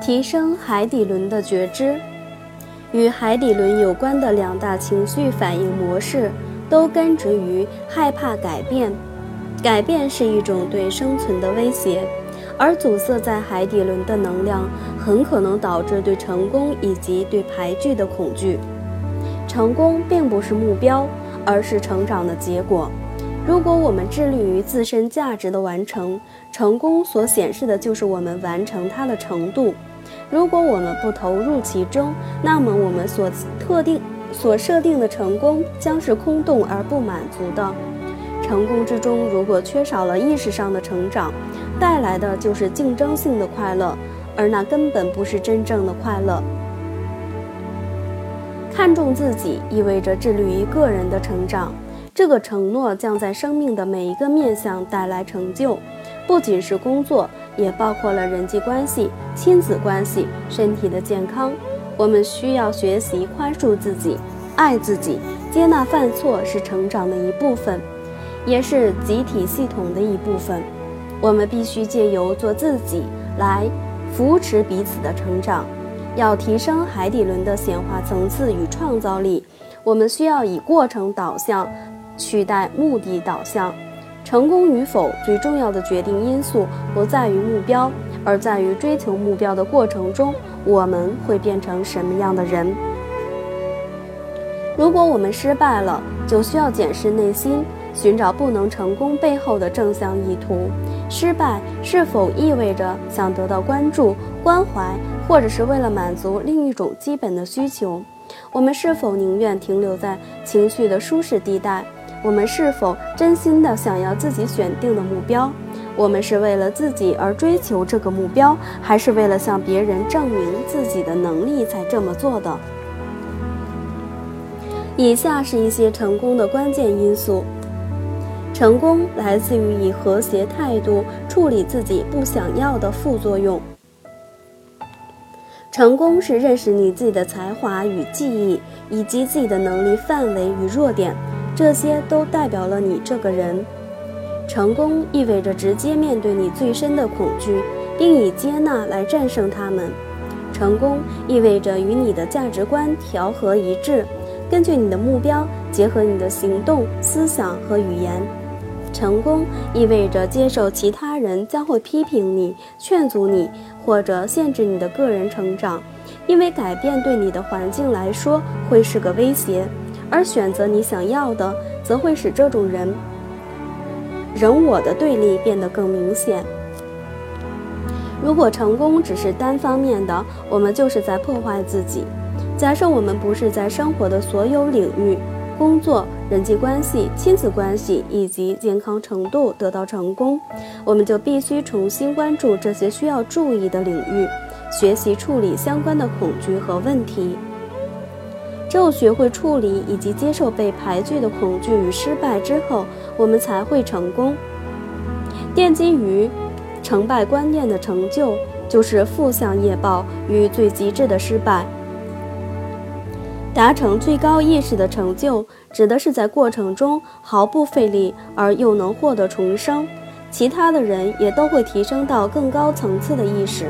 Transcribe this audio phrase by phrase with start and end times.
[0.00, 2.00] 提升海底轮的觉知，
[2.90, 6.30] 与海底轮有关的两大情绪反应模式，
[6.70, 8.90] 都根植于害怕改变。
[9.62, 12.02] 改变是一种对生存的威胁，
[12.56, 14.66] 而阻塞在海底轮的能量，
[14.98, 18.58] 很可能导致对成功以及对排拒的恐惧。
[19.46, 21.06] 成功并不是目标，
[21.44, 22.90] 而是成长的结果。
[23.46, 26.20] 如果我们致力于自身价值的完成，
[26.52, 29.72] 成功所显示的就是我们完成它的程度；
[30.30, 32.12] 如果我们不投入其中，
[32.42, 34.00] 那么我们所特定、
[34.30, 37.74] 所设定的成功将是空洞而不满足的。
[38.42, 41.32] 成功之中，如果缺少了意识上的成长，
[41.78, 43.96] 带来的就是竞争性的快乐，
[44.36, 46.42] 而那根本不是真正的快乐。
[48.72, 51.72] 看重自己，意味着致力于个人的成长。
[52.20, 55.78] 这个承诺将在生命的每一个面向带来成就，
[56.26, 61.50] 不仅是工作，也包括了人际关系、亲子关系、身体的健康。
[61.96, 64.18] 我们需要学习宽恕自己，
[64.54, 65.18] 爱自己，
[65.50, 67.80] 接纳犯错是成长的一部分，
[68.44, 70.62] 也是集体系统的一部分。
[71.22, 73.02] 我们必须借由做自己
[73.38, 73.64] 来
[74.12, 75.64] 扶持彼此的成长。
[76.16, 79.42] 要提升海底轮的显化层次与创造力，
[79.84, 81.66] 我们需要以过程导向。
[82.20, 83.74] 取代目的导向，
[84.22, 87.90] 成功与否最重要的决定因素不在于目标，
[88.24, 92.72] 而在于追求目标的过程中，我们会变成什么样的人。
[94.76, 100.70] 如果我们失败了，就需要检视内心，寻找不能成功背后的正向意图。
[101.08, 104.94] 失败是否意味着想得到关注、关怀，
[105.26, 108.02] 或者是为了满足另一种基本的需求？
[108.52, 111.84] 我们是否宁愿停留在情绪的舒适地带？
[112.22, 115.50] 我们是否真心的想要自己选定的目标？
[115.96, 122.56] 我们是为了自己而追求这个目标，还是为了向别人证明自己的能力才这么做的？
[124.96, 127.42] 以下是一些成功的关键因素：
[128.52, 133.58] 成功来自于以和谐态度处理自己不想要的副作用；
[135.72, 138.60] 成功是认识你自己的才华与技艺，
[138.90, 141.14] 以及自己的能力范围与弱点。
[141.54, 143.64] 这些都代表了你这个人。
[144.48, 147.62] 成功意味着直接面对你最深的恐惧，
[147.98, 149.90] 并以接纳来战胜他们。
[150.52, 154.04] 成功意味着与你的价值观调和一致，
[154.50, 158.20] 根据你的目标结合你的行动、思想和语言。
[158.92, 163.48] 成功意味着接受其他人将会批评你、劝阻你
[163.86, 165.80] 或者限制你的个人成长，
[166.26, 169.64] 因为改变对你的环境来说会是个威胁。
[170.10, 171.54] 而选择你想要的，
[171.84, 172.92] 则会使这种人
[174.34, 176.44] 人我的对立变得更明显。
[178.22, 182.04] 如果成功只是单方面的，我们就是在破坏自己。
[182.58, 185.16] 假设我们不是在生活的所有领域——
[185.56, 190.38] 工作、人际关系、亲子关系以及健康程度得到成功，
[190.84, 194.26] 我们就必须重新关注这些需要注意的领域，
[194.70, 197.36] 学习处理相关的恐惧和问题。
[198.70, 202.86] 只有学会处理以及接受被排拒的恐惧与失败之后，
[203.16, 204.36] 我们才会成功。
[205.56, 206.30] 奠基于
[206.80, 208.34] 成败观念的成就，
[208.68, 211.66] 就是负向业报与最极致的失败。
[213.52, 219.84] 达成最高意识的成就，指的是在过程中毫不费力而又能获得重生。
[220.30, 223.66] 其他的人也都会提升到更高层次的意识。